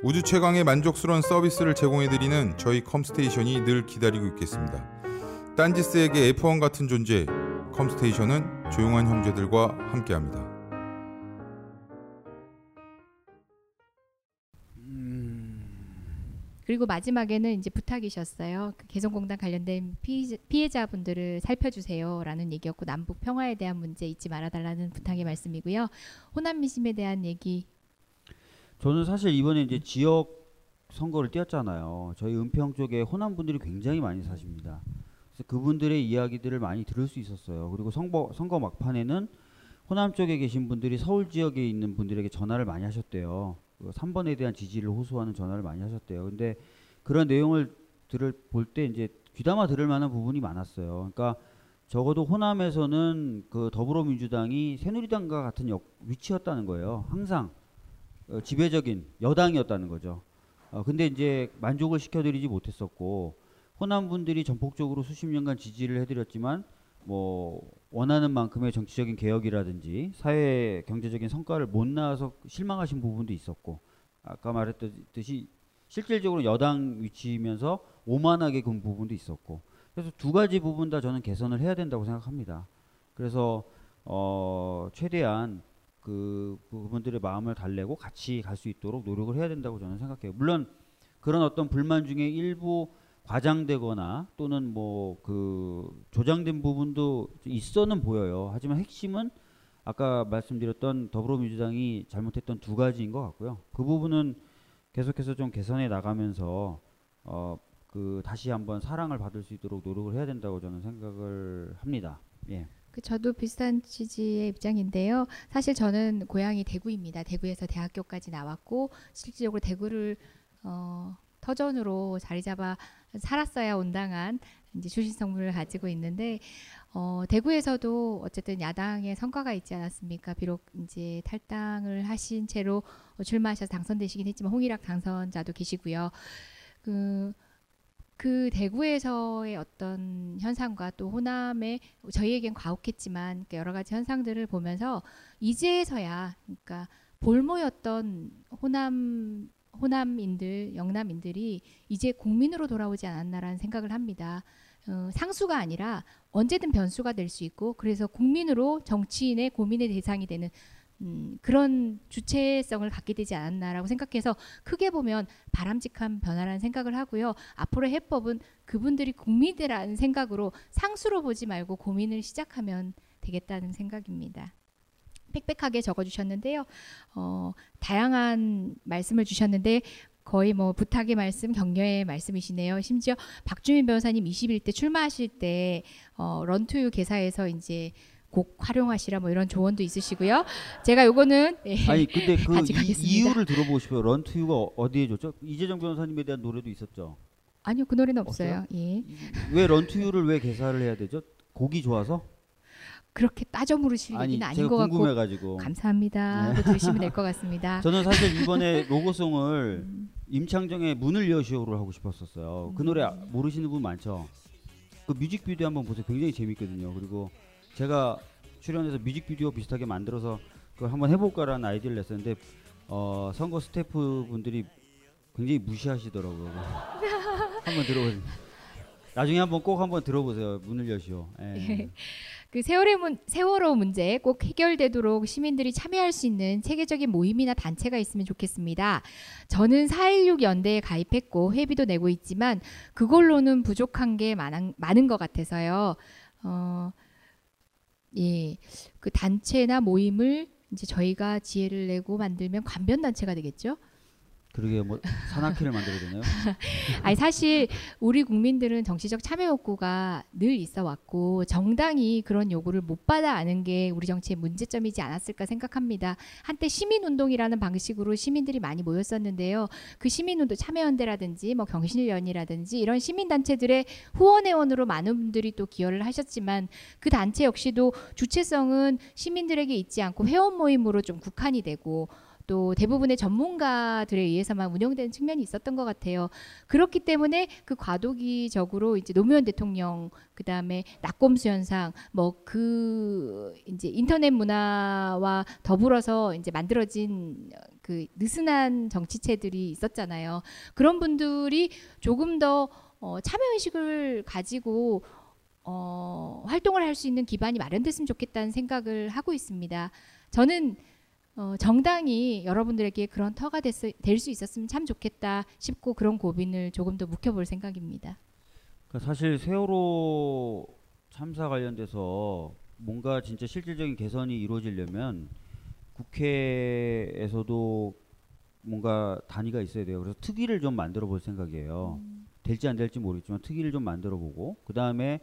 [0.00, 4.88] 우주 최강의 만족스러운 서비스를 제공해드리는 저희 컴스테이션이 늘 기다리고 있겠습니다.
[5.56, 7.26] 딴지스에게 F1 같은 존재,
[7.72, 10.46] 컴스테이션은 조용한 형제들과 함께합니다.
[16.64, 18.74] 그리고 마지막에는 이제 부탁이셨어요.
[18.76, 25.24] 그 개성공단 관련된 피해자, 피해자 분들을 살펴주세요라는 얘기였고 남북 평화에 대한 문제 잊지 말아달라는 부탁의
[25.24, 25.88] 말씀이고요.
[26.36, 27.66] 호남 민심에 대한 얘기
[28.78, 30.38] 저는 사실 이번에 이제 지역
[30.90, 32.14] 선거를 뛰었잖아요.
[32.16, 34.80] 저희 은평 쪽에 호남 분들이 굉장히 많이 사십니다.
[35.32, 37.70] 그래서 그분들의 이야기들을 많이 들을 수 있었어요.
[37.70, 39.28] 그리고 선거 선거 막판에는
[39.90, 43.56] 호남 쪽에 계신 분들이 서울 지역에 있는 분들에게 전화를 많이 하셨대요.
[43.78, 46.24] 그 3번에 대한 지지를 호소하는 전화를 많이 하셨대요.
[46.24, 46.54] 근데
[47.02, 47.74] 그런 내용을
[48.06, 51.10] 들을 볼 때 이제 귀담아 들을 만한 부분이 많았어요.
[51.12, 51.36] 그러니까
[51.88, 57.06] 적어도 호남에서는 그 더불어민주당이 새누리당과 같은 역, 위치였다는 거예요.
[57.08, 57.50] 항상
[58.30, 60.22] 어, 지배적인 여당이었다는 거죠.
[60.70, 63.36] 어, 근데 이제 만족을 시켜드리지 못했었고
[63.80, 66.64] 호남 분들이 전폭적으로 수십 년간 지지를 해드렸지만
[67.04, 73.80] 뭐 원하는 만큼의 정치적인 개혁이라든지 사회 경제적인 성과를 못 낳아서 실망하신 부분도 있었고
[74.22, 75.48] 아까 말했듯이
[75.88, 79.62] 실질적으로 여당 위치이면서 오만하게 군 부분도 있었고
[79.94, 82.66] 그래서 두 가지 부분 다 저는 개선을 해야 된다고 생각합니다.
[83.14, 83.64] 그래서
[84.04, 85.62] 어 최대한
[86.08, 90.32] 그 부분들의 마음을 달래고 같이 갈 수 있도록 노력을 해야 된다고 저는 생각해요.
[90.34, 90.68] 물론
[91.20, 92.88] 그런 어떤 불만 중에 일부
[93.24, 98.50] 과장되거나 또는 뭐 그 조장된 부분도 있어는 보여요.
[98.52, 99.30] 하지만 핵심은
[99.84, 103.62] 아까 말씀드렸던 더불어민주당이 잘못했던 두 가지인 것 같고요.
[103.72, 104.34] 그 부분은
[104.92, 106.80] 계속해서 좀 개선해 나가면서
[107.24, 112.20] 어 그 다시 한번 사랑을 받을 수 있도록 노력을 해야 된다고 저는 생각을 합니다.
[112.50, 112.68] 예.
[112.98, 115.28] 그 저도 비슷한 취지의 입장인데요.
[115.50, 117.22] 사실 저는 고향이 대구입니다.
[117.22, 120.16] 대구에서 대학교까지 나왔고 실질적으로 대구를
[120.64, 122.76] 어, 터전으로 자리 잡아
[123.16, 124.40] 살았어야 온당한
[124.74, 126.40] 이제 출신 성분을 가지고 있는데
[126.92, 130.34] 어, 대구에서도 어쨌든 야당의 성과가 있지 않았습니까?
[130.34, 132.82] 비록 이제 탈당을 하신 채로
[133.24, 136.10] 출마하셔서 당선되시긴 했지만 홍일학 당선자도 계시고요.
[136.82, 137.32] 그,
[138.18, 141.78] 그 대구에서의 어떤 현상과 또 호남의
[142.12, 145.02] 저희에겐 과혹했지만 그 여러 가지 현상들을 보면서
[145.38, 146.88] 이제서야 그러니까
[147.20, 149.48] 볼모였던 호남
[149.80, 154.42] 호남인들, 영남인들이 이제 국민으로 돌아오지 않았나라는 생각을 합니다.
[154.88, 160.50] 어, 상수가 아니라 언제든 변수가 될 수 있고 그래서 국민으로 정치인의 고민의 대상이 되는
[161.00, 164.34] 음, 그런 주체성을 갖게 되지 않았나라고 생각해서
[164.64, 167.34] 크게 보면 바람직한 변화라는 생각을 하고요.
[167.54, 174.54] 앞으로 해법은 그분들이 국민이라는 생각으로 상수로 보지 말고 고민을 시작하면 되겠다는 생각입니다.
[175.32, 176.64] 빽빽하게 적어주셨는데요.
[177.14, 179.82] 어, 다양한 말씀을 주셨는데
[180.24, 182.80] 거의 뭐 부탁의 말씀, 격려의 말씀이시네요.
[182.82, 185.82] 심지어 박주민 변호사님 21대 출마하실 때
[186.14, 187.92] 어, 런투유 개사에서 이제
[188.30, 190.44] 곡 활용하시라 뭐 이런 조언도 있으시고요.
[190.84, 192.58] 제가 요거는 예, 아니 근데 그.
[192.58, 194.02] 이, 이유를 들어보고 싶어요.
[194.02, 195.32] 런투유가 어디에 줬죠?
[195.42, 197.16] 이재정 변호사님에 대한 노래도 있었죠.
[197.62, 198.64] 아니요 그 노래는 없어요.
[198.74, 199.02] 예.
[199.52, 201.22] 왜 런투유를 왜 개사를 해야 되죠?
[201.54, 202.22] 곡이 좋아서?
[203.14, 205.56] 그렇게 따져 물으실 아니 얘기는 아닌 것 같고 궁금해가지고.
[205.56, 206.52] 감사합니다.
[206.52, 206.62] 네.
[206.62, 207.80] 들으시면 될 것 같습니다.
[207.82, 210.10] 저는 사실 이번에 로고송을 음.
[210.28, 212.74] 임창정의 문을 여시오를 하고 싶었었어요.
[212.76, 213.28] 그 노래 아- 음.
[213.32, 214.28] 모르시는 분 많죠.
[215.06, 216.04] 그 뮤직비디오 한번 보세요.
[216.06, 216.92] 굉장히 재밌거든요.
[216.94, 217.30] 그리고
[217.78, 218.18] 제가
[218.58, 220.40] 출연해서 뮤직비디오 비슷하게 만들어서
[220.74, 222.34] 그걸 한번 해볼까라는 아이디어를 냈었는데
[222.88, 224.64] 어, 선거 스태프 분들이
[225.36, 226.48] 굉장히 무시하시더라고요.
[227.62, 228.20] 한번 들어보세요.
[229.14, 230.60] 나중에 한번 꼭 한번 들어보세요.
[230.64, 231.28] 문을 여시오.
[231.40, 231.54] 예.
[231.56, 231.90] 예.
[232.50, 238.26] 그 세월의 문, 세월호 문제 꼭 해결되도록 시민들이 참여할 수 있는 체계적인 모임이나 단체가 있으면
[238.26, 239.02] 좋겠습니다.
[239.46, 242.60] 저는 4.16 연대에 가입했고 회비도 내고 있지만
[242.94, 245.94] 그걸로는 부족한 게 많은, 많은 것 같아서요.
[246.42, 246.92] 어,
[248.16, 248.56] 예,
[249.00, 253.76] 그 단체나 모임을 이제 저희가 지혜를 내고 만들면 관변 단체가 되겠죠.
[254.58, 254.98] 그러게 뭐
[255.32, 256.20] 산악회를 만들어야 되나요?
[257.04, 257.68] 아니 사실
[258.00, 263.90] 우리 국민들은 정치적 참여 욕구가 늘 있어 왔고 정당이 그런 요구를 못 받아 아는 게
[263.90, 266.16] 우리 정치의 문제점이지 않았을까 생각합니다.
[266.42, 269.68] 한때 시민 운동이라는 방식으로 시민들이 많이 모였었는데요.
[269.96, 276.04] 그 시민 운동 참여연대라든지 뭐 경실련이라든지 이런 시민 단체들의 후원 회원으로 많은 분들이 또 기여를
[276.04, 276.66] 하셨지만
[276.98, 282.08] 그 단체 역시도 주체성은 시민들에게 있지 않고 회원 모임으로 좀 국한이 되고
[282.48, 286.28] 또 대부분의 전문가들에 의해서만 운영되는 측면이 있었던 것 같아요.
[286.66, 295.44] 그렇기 때문에 그 과도기적으로 이제 노무현 대통령 그다음에 낙곰수 현상 뭐 그 이제 인터넷 문화와
[295.62, 297.50] 더불어서 이제 만들어진
[297.82, 300.40] 그 느슨한 정치체들이 있었잖아요.
[300.72, 302.68] 그런 분들이 조금 더
[303.00, 305.04] 어, 참여 의식을 가지고
[305.62, 309.90] 어, 활동을 할 수 있는 기반이 마련됐으면 좋겠다는 생각을 하고 있습니다.
[310.30, 310.76] 저는
[311.38, 313.72] 어, 정당이 여러분들에게 그런 터가 될
[314.18, 318.18] 수 있었으면 참 좋겠다 싶고 그런 고민을 조금 더 묵혀볼 생각입니다.
[318.88, 320.66] 그러니까 사실 세월호
[321.10, 325.28] 참사 관련돼서 뭔가 진짜 실질적인 개선이 이루어지려면
[325.92, 327.94] 국회에서도
[328.62, 330.00] 뭔가 단위가 있어야 돼요.
[330.00, 332.00] 그래서 특위를 좀 만들어 볼 생각이에요.
[332.42, 335.20] 될지 안 될지 모르겠지만 특위를 좀 만들어 보고 그 다음에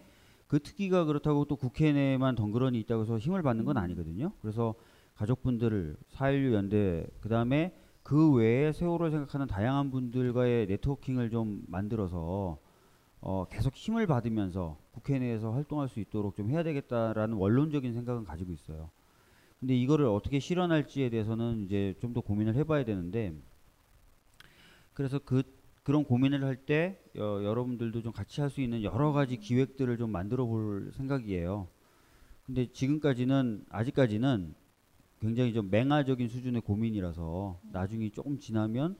[0.47, 4.31] 그 특위가 그렇다고 또 국회 내만 덩그러니 있다고 해서 힘을 받는 건 아니거든요.
[4.41, 4.75] 그래서
[5.15, 7.73] 가족분들을 4.16 연대 그 다음에
[8.03, 12.57] 그 외에 세월호를 생각하는 다양한 분들과의 네트워킹을 좀 만들어서
[13.21, 18.51] 어, 계속 힘을 받으면서 국회 내에서 활동할 수 있도록 좀 해야 되겠다라는 원론적인 생각은 가지고
[18.53, 18.91] 있어요.
[19.59, 23.33] 근데 이거를 어떻게 실현할지에 대해서는 이제 좀 더 고민을 해봐야 되는데
[24.93, 25.43] 그래서 그
[25.83, 30.91] 그런 고민을 할때 여러분들도 좀 같이 할 수 있는 여러 가지 기획들을 좀 만들어 볼
[30.95, 31.67] 생각이에요.
[32.45, 34.53] 근데 지금까지는 아직까지는
[35.25, 38.95] 굉장히 좀 맹아적인 수준의 고민이라서 나중에 조금 지나면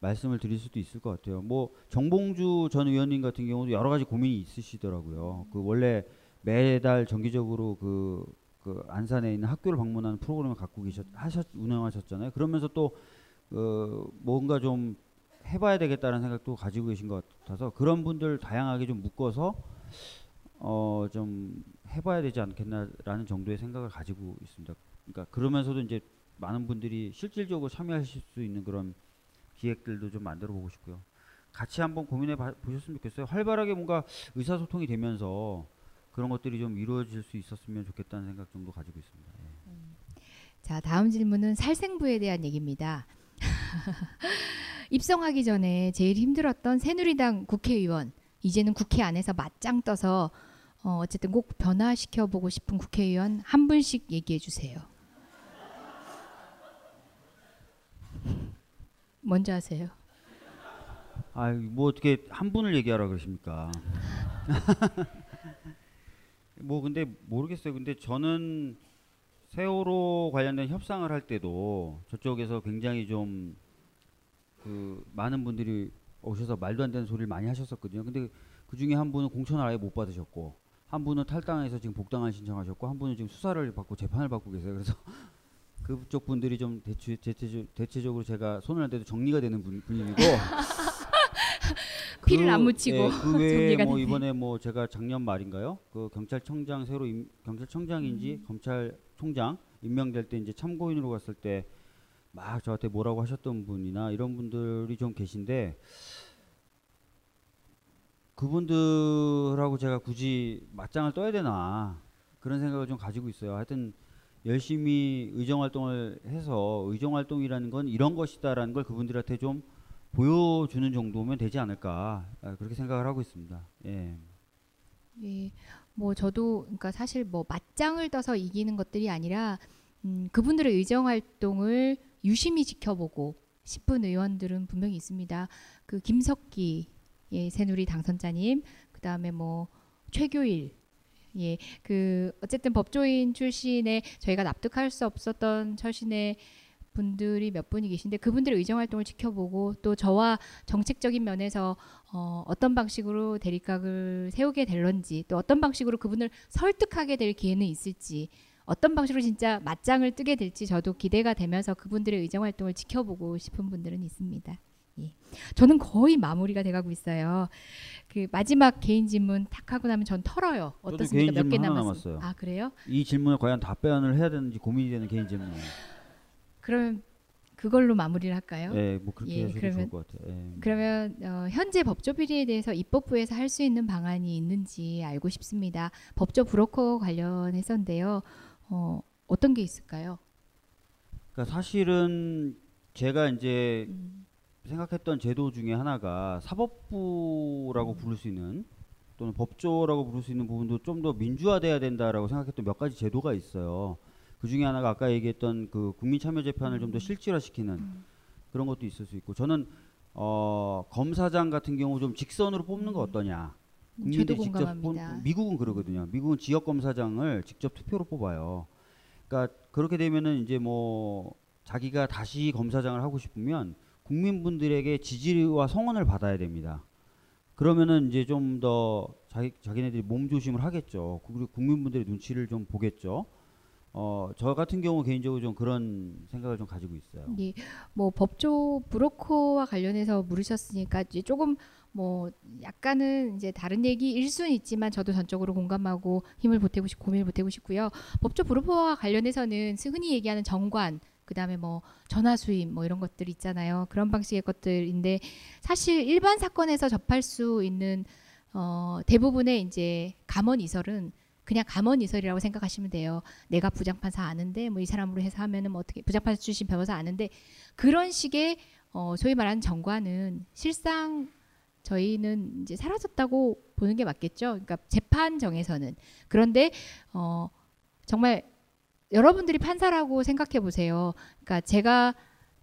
[0.00, 1.40] 말씀을 드릴 수도 있을 것 같아요.
[1.40, 5.46] 뭐 정봉주 전 의원님 같은 경우도 여러 가지 고민이 있으시더라고요.
[5.52, 6.04] 그 원래
[6.42, 8.24] 매달 정기적으로 그,
[8.60, 12.32] 그 안산에 있는 학교를 방문하는 프로그램을 갖고 계셨 하셨 운영하셨잖아요.
[12.32, 12.96] 그러면서 또
[13.52, 14.96] 어, 뭔가 좀
[15.46, 19.54] 해봐야 되겠다는 생각도 가지고 계신 것 같아서 그런 분들 다양하게 좀 묶어서
[20.58, 24.74] 어, 좀 해봐야 되지 않겠나라는 정도의 생각을 가지고 있습니다.
[25.12, 26.00] 그러니까 그러면서도 이제
[26.36, 28.94] 많은 분들이 실질적으로 참여하실 수 있는 그런
[29.56, 31.00] 기획들도 좀 만들어 보고 싶고요.
[31.52, 33.26] 같이 한번 고민해 봐, 보셨으면 좋겠어요.
[33.26, 35.66] 활발하게 뭔가 의사소통이 되면서
[36.12, 39.32] 그런 것들이 좀 이루어질 수 있었으면 좋겠다는 생각 정도 가지고 있습니다.
[39.42, 40.22] 예.
[40.62, 43.06] 자, 다음 질문은 살생부에 대한 얘기입니다.
[44.90, 50.30] 입성하기 전에 제일 힘들었던 새누리당 국회의원 이제는 국회 안에서 맞짱 떠서
[50.82, 54.80] 어, 어쨌든 꼭 변화시켜 보고 싶은 국회의원 한 분씩 얘기해 주세요.
[59.28, 59.88] 먼저 하세요.
[61.34, 63.70] 아, 뭐 어떻게 한 분을 얘기하라 그러십니까?
[66.60, 67.74] 뭐 근데 모르겠어요.
[67.74, 68.76] 근데 저는
[69.48, 73.56] 세월호 관련된 협상을 할 때도 저쪽에서 굉장히 좀
[74.62, 75.90] 그 많은 분들이
[76.22, 78.04] 오셔서 말도 안 되는 소리를 많이 하셨었거든요.
[78.04, 78.28] 근데
[78.66, 80.56] 그 중에 한 분은 공천을 아예 못 받으셨고
[80.88, 84.74] 한 분은 탈당해서 지금 복당을 신청하셨고 한 분은 지금 수사를 받고 재판을 받고 계세요.
[84.74, 84.94] 그래서
[85.96, 90.16] 그쪽 분들이 좀 대체, 대체적, 대체적으로 제가 손을 할 때도 정리가 되는 분, 분이고
[92.26, 94.02] 피를 안 묻히고 예, 그 외에 정리가 뭐 됐네.
[94.02, 95.78] 이번에 뭐 제가 작년 말인가요?
[95.90, 98.44] 그 경찰청장 새로 임, 경찰청장인지 음.
[98.46, 101.64] 검찰총장 임명될 때 이제 참고인으로 갔을 때
[102.32, 105.78] 막 저한테 뭐라고 하셨던 분이나 이런 분들이 좀 계신데
[108.34, 112.00] 그분들하고 제가 굳이 맞짱을 떠야 되나
[112.38, 113.54] 그런 생각을 좀 가지고 있어요.
[113.54, 113.92] 하여튼
[114.48, 119.62] 열심히 의정 활동을 해서 의정 활동이라는 건 이런 것이다라는 걸 그분들한테 좀
[120.12, 123.68] 보여주는 정도면 되지 않을까 아, 그렇게 생각을 하고 있습니다.
[123.84, 124.16] 예.
[125.22, 125.50] 예,
[125.94, 129.58] 뭐 저도 그러니까 사실 뭐 맞짱을 떠서 이기는 것들이 아니라
[130.06, 133.34] 음, 그분들의 의정 활동을 유심히 지켜보고
[133.64, 135.48] 싶은 의원들은 분명히 있습니다.
[135.84, 136.88] 그 김석기
[137.32, 139.68] 예, 새누리 당선자님, 그 다음에 뭐
[140.10, 140.72] 최교일
[141.38, 146.36] 예, 그 어쨌든 법조인 출신의 저희가 납득할 수 없었던 철신의
[146.98, 151.76] 분들이 몇 분이 계신데 그분들의 의정 활동을 지켜보고 또 저와 정책적인 면에서
[152.12, 158.28] 어, 어떤 방식으로 대립각을 세우게 될런지 또 어떤 방식으로 그분을 설득하게 될 기회는 있을지
[158.64, 164.02] 어떤 방식으로 진짜 맞짱을 뜨게 될지 저도 기대가 되면서 그분들의 의정 활동을 지켜보고 싶은 분들은
[164.02, 164.58] 있습니다.
[165.00, 165.12] 예.
[165.54, 167.48] 저는 거의 마무리가 돼가고 있어요.
[168.08, 170.74] 그 마지막 개인 질문 탁 하고 나면 전 털어요.
[170.82, 171.32] 어떻습니까?
[171.42, 172.20] 몇개 질문 남았어요.
[172.22, 172.72] 아 그래요?
[172.86, 175.62] 이 질문에 과연 답변을 해야 되는지 고민이 되는 개인 질문이에요.
[176.60, 177.02] 그러면
[177.56, 178.72] 그걸로 마무리를 할까요?
[178.76, 180.32] 예, 뭐 그렇게 예, 그러면- 좋을 것 같아요.
[180.32, 180.54] 예.
[180.60, 185.90] 그러면 어, 현재 법조 비리에 대해서 입법부에서 할 수 있는 방안이 있는지 알고 싶습니다.
[186.14, 188.22] 법조 브로커 관련해서인데요.
[188.70, 190.18] 어, 어떤 게 있을까요?
[191.32, 192.56] 그러니까 사실은
[192.94, 194.26] 제가 이제 음,
[194.68, 198.64] 생각했던 제도 중에 하나가 사법부라고 부를 수 있는
[199.16, 203.96] 또는 법조라고 부를 수 있는 부분도 좀 더 민주화돼야 된다라고 생각했던 몇 가지 제도가 있어요.
[204.40, 208.04] 그 중에 하나가 아까 얘기했던 그 국민참여재판을 좀 더 실질화시키는 음.
[208.52, 209.66] 그런 것도 있을 수 있고 저는
[210.14, 213.54] 어, 검사장 같은 경우 좀 직선으로 뽑는 거 어떠냐?
[213.96, 215.20] 국민들이 직접 뽑 공감합니다.
[215.24, 216.06] 미국은 그러거든요.
[216.12, 218.66] 미국은 지역 검사장을 직접 투표로 뽑아요.
[219.26, 223.74] 그러니까 그렇게 되면은 이제 뭐 자기가 다시 검사장을 하고 싶으면
[224.08, 226.82] 국민분들에게 지지와 성원을 받아야 됩니다.
[227.54, 231.20] 그러면은 이제 좀 더 자기 자기네들이 몸 조심을 하겠죠.
[231.26, 233.26] 그리고 국민분들의 눈치를 좀 보겠죠.
[233.92, 237.26] 어, 저 같은 경우 개인적으로 좀 그런 생각을 좀 가지고 있어요.
[237.38, 237.52] 예,
[237.94, 241.56] 뭐 법조 브로커와 관련해서 물으셨으니까 이제 조금
[241.92, 242.30] 뭐
[242.62, 247.90] 약간은 이제 다른 얘기일 수는 있지만 저도 전적으로 공감하고 힘을 보태고 싶고 고민을 보태고 싶고요.
[248.20, 253.86] 법조 브로커와 관련해서는 흔히 얘기하는 정관 그다음에 뭐 전화 수임 뭐 이런 것들 있잖아요.
[253.90, 255.20] 그런 방식의 것들인데
[255.60, 258.04] 사실 일반 사건에서 접할 수 있는
[258.54, 261.12] 어 대부분의 이제 감원 이설은
[261.44, 263.22] 그냥 감원 이설이라고 생각하시면 돼요.
[263.48, 267.28] 내가 부장판사 아는데 뭐 이 사람으로 해서 하면은 뭐 어떻게 부장판사 출신 변호사 아는데
[267.76, 268.56] 그런 식의
[268.92, 271.28] 어 소위 말하는 정과는 실상
[271.82, 274.46] 저희는 이제 사라졌다고 보는 게 맞겠죠.
[274.52, 275.94] 그러니까 재판정에서는
[276.28, 276.70] 그런데
[277.12, 277.48] 어
[278.06, 278.42] 정말
[279.12, 281.14] 여러분들이 판사라고 생각해 보세요.
[281.44, 282.14] 그러니까 제가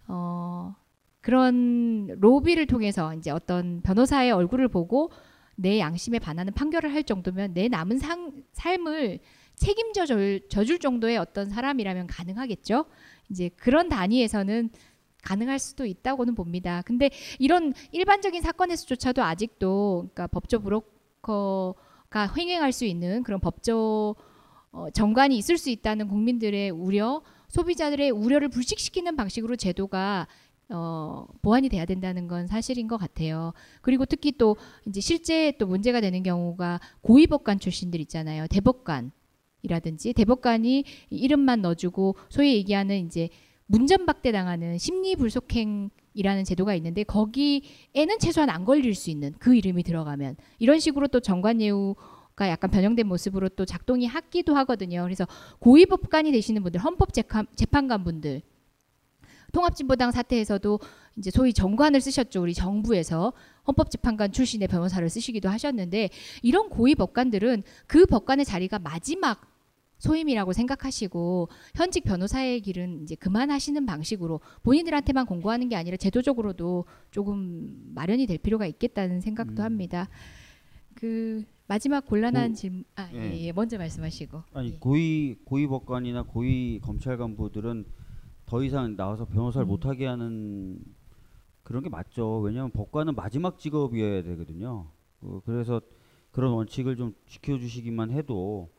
[0.08, 0.74] 어
[1.20, 5.10] 그런 로비를 통해서 이제 어떤 변호사의 얼굴을 보고
[5.56, 9.18] 내 양심에 반하는 판결을 할 정도면 내 남은 상, 삶을
[9.56, 12.84] 책임져 줄, 정도의 어떤 사람이라면 가능하겠죠.
[13.30, 14.70] 이제 그런 단위에서는
[15.22, 16.82] 가능할 수도 있다고는 봅니다.
[16.86, 24.14] 근데 이런 일반적인 사건에서조차도 아직도 그러니까 법조 브로커가 횡행할 수 있는 그런 법조
[24.76, 30.28] 어, 정관이 있을 수 있다는 국민들의 우려, 소비자들의 우려를 불식시키는 방식으로 제도가
[30.68, 33.54] 어, 보완이 돼야 된다는 건 사실인 것 같아요.
[33.80, 38.46] 그리고 특히 또 이제 실제 또 문제가 되는 경우가 고위법관 출신들 있잖아요.
[38.48, 39.12] 대법관
[39.62, 43.30] 이라든지 대법관이 이름만 넣어주고 소위 얘기하는 이제
[43.66, 50.78] 문전박대 당하는 심리불속행이라는 제도가 있는데 거기에는 최소한 안 걸릴 수 있는 그 이름이 들어가면 이런
[50.80, 51.94] 식으로 또 정관예우
[52.36, 55.02] 가 약간 변형된 모습으로 또 작동이 하기도 하거든요.
[55.02, 55.26] 그래서
[55.58, 58.42] 고위법관이 되시는 분들, 헌법재판관 분들
[59.52, 60.78] 통합진보당 사태에서도
[61.16, 62.42] 이제 소위 정관을 쓰셨죠.
[62.42, 63.32] 우리 정부에서
[63.66, 66.10] 헌법재판관 출신의 변호사를 쓰시기도 하셨는데
[66.42, 69.40] 이런 고위 법관들은 그 법관의 자리가 마지막
[69.96, 78.26] 소임이라고 생각하시고 현직 변호사의 길은 이제 그만하시는 방식으로 본인들한테만 공고하는 게 아니라 제도적으로도 조금 마련이
[78.26, 79.64] 될 필요가 있겠다는 생각도 음.
[79.64, 80.10] 합니다.
[80.94, 83.32] 그 마지막 곤란한 고- 질문 아 예.
[83.34, 84.78] 예, 예, 먼저 말씀하시고 아니 예.
[84.78, 87.84] 고위 고위 법관이나 고위 검찰 간부들은
[88.46, 89.68] 더 이상 나와서 변호사를 음.
[89.68, 90.78] 못하게 하는
[91.64, 92.38] 그런 게 맞죠.
[92.40, 94.86] 왜냐하면 법관은 마지막 직업이어야 되거든요.
[95.20, 95.80] 어, 그래서
[96.30, 98.70] 그런 원칙을 좀 지켜주시기만 해도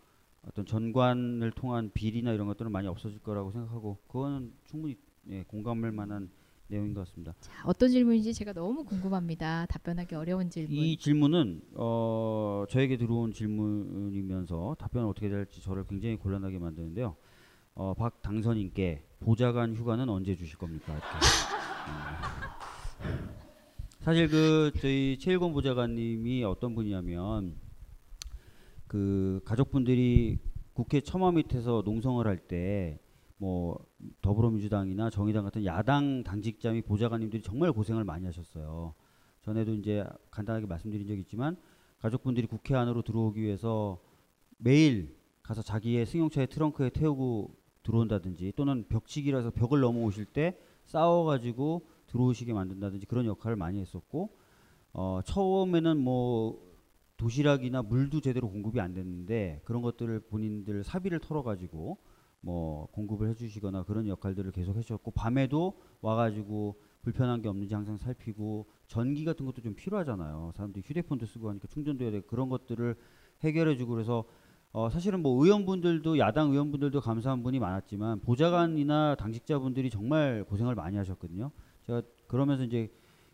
[0.48, 4.96] 어떤 전관을 통한 비리나 이런 것들은 많이 없어질 거라고 생각하고 그거는 충분히
[5.30, 6.30] 예, 공감할 만한
[6.68, 7.34] 내용인 것 같습니다.
[7.40, 9.66] 자, 어떤 질문인지 제가 너무 궁금합니다.
[9.68, 10.76] 답변하기 어려운 질문.
[10.76, 17.16] 이 질문은 어, 저에게 들어온 질문이면서 답변을 어떻게 될지 저를 굉장히 곤란하게 만드는데요.
[17.76, 20.94] 어, 박 당선인께 보좌관 휴가는 언제 주실 겁니까?
[20.94, 21.00] 음.
[24.02, 27.56] 사실 그 저희 최일권 보좌관님이 어떤 분이냐면
[28.88, 30.40] 그 가족분들이
[30.74, 33.00] 국회 처마 밑에서 농성을 할 때
[33.38, 33.78] 뭐
[34.22, 38.96] 더불어민주당이나 정의당 같은 야당 당직자 및 보좌관님들이 정말 고생을 많이 하셨어요.
[39.42, 41.56] 전에도 이제 간단하게 말씀드린 적이 있지만
[42.00, 44.00] 가족분들이 국회 안으로 들어오기 위해서
[44.58, 53.06] 매일 가서 자기의 승용차의 트렁크에 태우고 들어온다든지 또는 벽치기라서 벽을 넘어오실 때 싸워가지고 들어오시게 만든다든지
[53.06, 54.30] 그런 역할을 많이 했었고
[54.94, 56.66] 어, 처음에는 뭐
[57.18, 61.98] 도시락이나 물도 제대로 공급이 안 됐는데 그런 것들을 본인들 사비를 털어가지고
[62.42, 69.26] 뭐 공급을 해주시거나 그런 역할들을 계속 해주셨고 밤에도 와가지고 불편한 게 없는지 항상 살피고 전기
[69.26, 70.52] 같은 것도 좀 필요하잖아요.
[70.56, 72.22] 사람들이 휴대폰도 쓰고 하니까 충전도 해야 돼.
[72.22, 72.96] 그런 것들을
[73.42, 74.26] 해결해주고 그래서
[74.74, 81.52] 어, 사실은 뭐 의원분들도 야당 의원분들도 감사한 분이 많았지만 보좌관이나 당직자분들이 정말 고생을 많이 하셨거든요.
[81.84, 82.92] 제가 그러면서 이제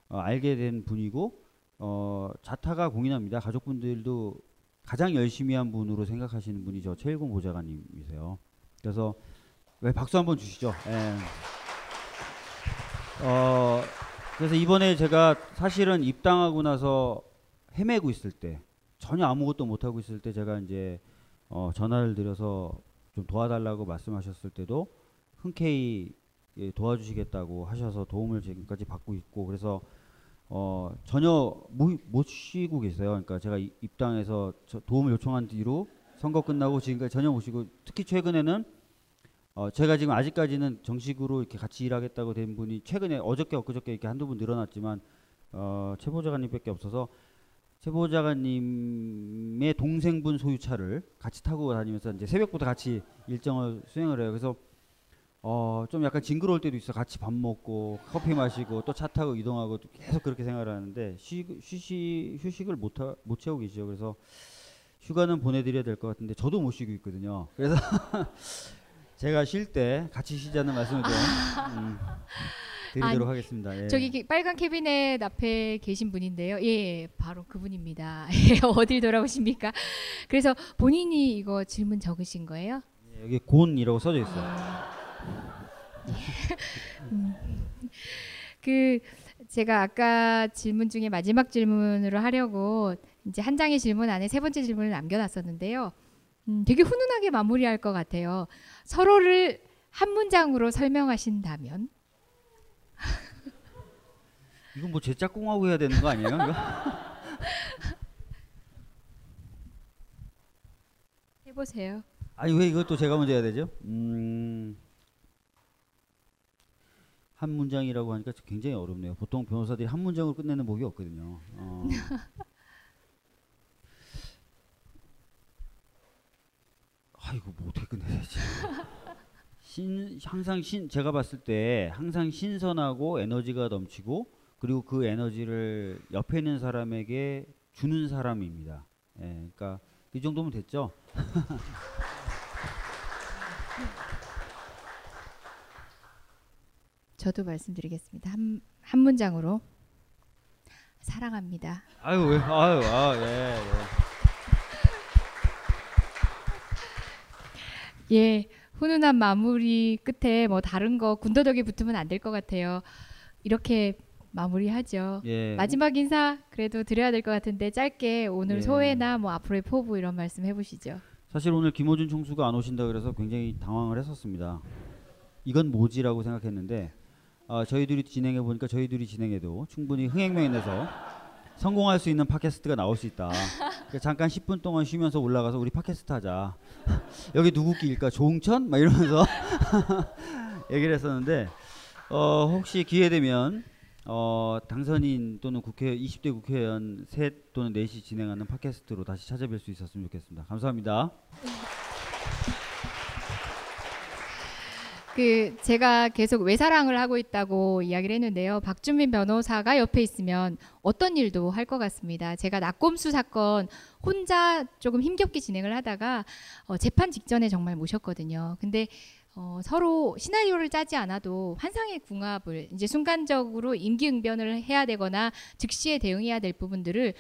[0.10, 1.42] 어, 알게 된 분이고
[1.80, 3.40] 어, 자타가 공인합니다.
[3.40, 4.38] 가족분들도
[4.84, 8.38] 가장 열심히 한 분으로 생각하시는 분이 저 최일곤 보좌관님이세요.
[8.84, 9.16] 그래서
[9.80, 10.74] 왜 박수 한번 주시죠.
[10.88, 11.16] 예.
[13.26, 13.82] 어,
[14.38, 17.22] 그래서 이번에 제가 사실은 입당하고 나서
[17.78, 18.60] 헤매고 있을 때
[19.00, 21.00] 전혀 아무것도 못 하고 있을 때 제가 이제
[21.48, 22.78] 어, 전화를 드려서
[23.16, 24.88] 좀 도와달라고 말씀하셨을 때도
[25.38, 26.14] 흔쾌히
[26.58, 29.80] 예, 도와주시겠다고 하셔서 도움을 지금까지 받고 있고 그래서
[30.50, 33.12] 어, 전혀 못, 못 쉬고 계세요.
[33.12, 35.88] 그러니까 제가 이- 입당해서 저 도움을 요청한 뒤로
[36.24, 38.64] 선거 끝나고 지금까지 못 쉬고 특히 최근에는
[39.56, 44.26] 어, 제가 지금 아직까지는 정식으로 이렇게 같이 일하겠다고 된 분이 최근에 어저께 엊그저께 이렇게 한두
[44.26, 45.02] 분 늘어났지만
[45.52, 47.10] 어, 최 보좌관님밖에 없어서
[47.82, 54.30] 최 보좌관님의 동생분 소유차를 같이 타고 다니면서 이제 새벽부터 같이 일정을 수행을 해요.
[54.32, 54.56] 그래서
[55.42, 56.94] 어, 좀 약간 징그러울 때도 있어.
[56.94, 62.38] 같이 밥 먹고 커피 마시고 또 차 타고 이동하고 또 계속 그렇게 생활하는데 쉬, 휴식
[62.40, 63.86] 휴식을 못, 하, 못 채우고 계시죠.
[63.88, 64.16] 그래서
[65.04, 67.48] 휴가는 보내드려야 될 것 같은데 저도 못 쉬고 있거든요.
[67.56, 67.76] 그래서
[69.18, 71.12] 제가 쉴 때 같이 쉬자는 말씀을 좀
[71.78, 71.98] 음,
[72.94, 73.78] 드리도록 하겠습니다.
[73.84, 73.88] 예.
[73.88, 76.60] 저기 기- 빨간 캐비넷 앞에 계신 분인데요.
[76.64, 78.28] 예, 바로 그분입니다.
[78.32, 79.72] 예, 어딜 돌아오십니까?
[80.28, 82.82] 그래서 본인이 이거 질문 적으신 거예요?
[83.18, 84.54] 예, 여기 곤이라고 써져 있어요.
[88.62, 89.00] 그
[89.50, 92.96] 제가 아까 질문 중에 마지막 질문으로 하려고
[93.26, 95.92] 이제 한 장의 질문 안에 세 번째 질문을 남겨놨었는데요.
[96.50, 98.48] 음, 되게 훈훈하게 마무리할 것 같아요.
[98.84, 101.90] 서로를 한 문장으로 설명하신다면
[104.76, 106.30] 이건 뭐 제 짝꿍하고 해야 되는 거 아니에요?
[111.48, 112.04] 해보세요.
[112.36, 113.70] 아니 왜 이것도 제가 먼저 해야 되죠?
[113.84, 114.76] 음,
[117.36, 119.16] 한 문장이라고 하니까 굉장히 어렵네요.
[119.16, 121.40] 보통 변호사들이 한 문장으로 끝내는 법이 없거든요.
[121.54, 121.88] 어.
[127.34, 128.38] 아 이거 뭐 어떻게 끝내야 되지?
[129.60, 136.60] 신 항상 신 제가 봤을 때 항상 신선하고 에너지가 넘치고 그리고 그 에너지를 옆에 있는
[136.60, 138.86] 사람에게 주는 사람입니다.
[139.20, 139.80] 예, 그러니까
[140.14, 140.92] 이 정도면 됐죠.
[147.18, 148.30] 저도 말씀드리겠습니다.
[148.30, 149.60] 한, 한 문장으로
[151.00, 151.82] 사랑합니다.
[152.04, 153.58] 아유 왜 아유 아 예.
[153.58, 154.03] 예.
[158.12, 162.82] 예, 훈훈한 마무리 끝에 뭐 다른 거 군더더기 붙으면 안 될 것 같아요.
[163.44, 163.98] 이렇게
[164.32, 165.22] 마무리하죠.
[165.26, 165.56] 예.
[165.56, 168.62] 마지막 인사 그래도 드려야 될 것 같은데 짧게 오늘 예.
[168.62, 171.00] 소회나 뭐 앞으로의 포부 이런 말씀 해보시죠.
[171.32, 174.62] 사실 오늘 김호준 총수가 안 오신다 그래서 굉장히 당황을 했었습니다.
[175.46, 176.92] 이건 뭐지라고 생각했는데
[177.48, 180.88] 아, 저희들이 진행해 보니까 저희들이 진행해도 충분히 흥행명에 내서
[181.58, 183.30] 성공할 수 있는 팟캐스트가 나올 수 있다.
[183.94, 186.56] 그러니까 잠깐 10분 동안 쉬면서 올라가서 우리 팟캐스트 하자.
[187.36, 188.10] 여기 누구 끼일까?
[188.10, 188.68] 조홍천?
[188.68, 189.24] 막 이러면서
[190.74, 191.48] 얘기를 했었는데
[192.10, 193.64] 어, 혹시 기회 되면
[194.06, 200.08] 어, 당선인 또는 국회 20대 국회의원 셋 또는 넷이 진행하는 팟캐스트로 다시 찾아뵐 수 있었으면
[200.08, 200.48] 좋겠습니다.
[200.48, 201.12] 감사합니다.
[205.16, 208.62] 그 제가 계속 외사랑을 하고 있다고 이야기를 했는데요.
[208.62, 212.36] 박준민 변호사가 옆에 있으면 어떤 일도 할 것 같습니다.
[212.36, 213.68] 제가 낙곰수 사건
[214.02, 216.26] 혼자 조금 힘겹게 진행을 하다가
[216.66, 218.58] 어, 재판 직전에 정말 모셨거든요.
[218.60, 218.88] 근데
[219.36, 226.54] 어, 서로 시나리오를 짜지 않아도 환상의 궁합을 이제 순간적으로 임기응변을 해야 되거나 즉시에 대응해야 될
[226.54, 227.14] 부분들을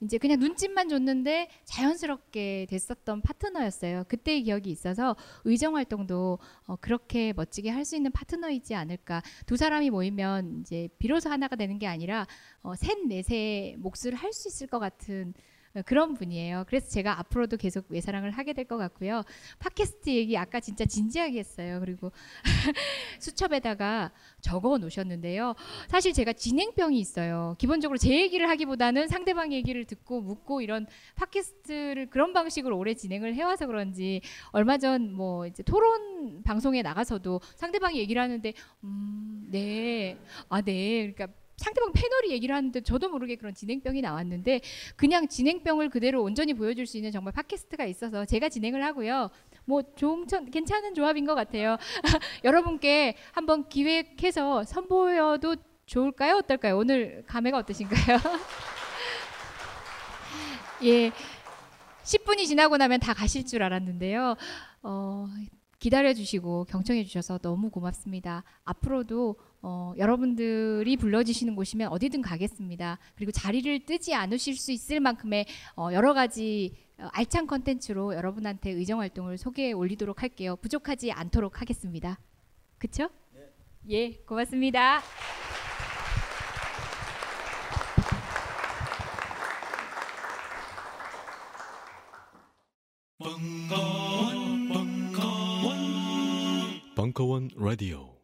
[0.00, 4.04] 이제 그냥 눈짓만 줬는데 자연스럽게 됐었던 파트너였어요.
[4.08, 9.22] 그때의 기억이 있어서 의정 활동도 어, 그렇게 멋지게 할 수 있는 파트너이지 않을까.
[9.46, 12.26] 두 사람이 모이면 이제 비로소 하나가 되는 게 아니라
[12.62, 15.38] 어, 셋 넷의 몫을 할 수 있을 것 같은 어,
[15.86, 16.64] 그런 분이에요.
[16.66, 19.22] 그래서 제가 앞으로도 계속 외사랑을 하게 될 것 같고요.
[19.60, 21.80] 팟캐스트 얘기 아까 진짜 진지하게 했어요.
[21.80, 22.12] 그리고
[23.18, 25.54] 수첩에다가 적어 놓으셨는데요.
[25.88, 27.54] 사실 제가 진행병이 있어요.
[27.58, 33.66] 기본적으로 제 얘기를 하기보다는 상대방 얘기를 듣고 묻고 이런 팟캐스트를 그런 방식으로 오래 진행을 해와서
[33.66, 34.20] 그런지
[34.52, 38.52] 얼마 전 뭐 이제 토론 방송에 나가서도 상대방이 얘기를 하는데
[38.84, 40.16] 음, 네,
[40.48, 41.28] 아, 네, 그러니까.
[41.58, 44.60] 상대방 패널이 얘기를 하는데 저도 모르게 그런 진행병이 나왔는데
[44.96, 49.30] 그냥 진행병을 그대로 온전히 보여줄 수 있는 정말 팟캐스트가 있어서 제가 진행을 하고요.
[49.64, 51.76] 뭐 좋은 괜찮은 조합인 것 같아요.
[52.44, 56.36] 여러분께 한번 기획해서 선보여도 좋을까요?
[56.36, 56.78] 어떨까요?
[56.78, 58.18] 오늘 감회가 어떠신가요?
[60.84, 61.10] 예.
[62.04, 64.36] 10분이 지나고 나면 다 가실 줄 알았는데요.
[64.82, 65.26] 어,
[65.78, 68.44] 기다려 주시고 경청해 주셔서 너무 고맙습니다.
[68.64, 72.98] 앞으로도 어, 여러분들이 불러주시는 곳이면 어디든 가겠습니다.
[73.16, 75.46] 그리고 자리를 뜨지 않으실 수 있을 만큼의
[75.76, 80.56] 어, 여러 가지 어, 알찬 컨텐츠로 여러분한테 의정 활동을 소개해 올리도록 할게요.
[80.56, 82.18] 부족하지 않도록 하겠습니다.
[82.78, 83.08] 그쵸?
[83.90, 85.00] 예, 고맙습니다.
[93.18, 95.76] 벙커원, 벙커원,
[96.94, 98.17] 벙커원 라디오.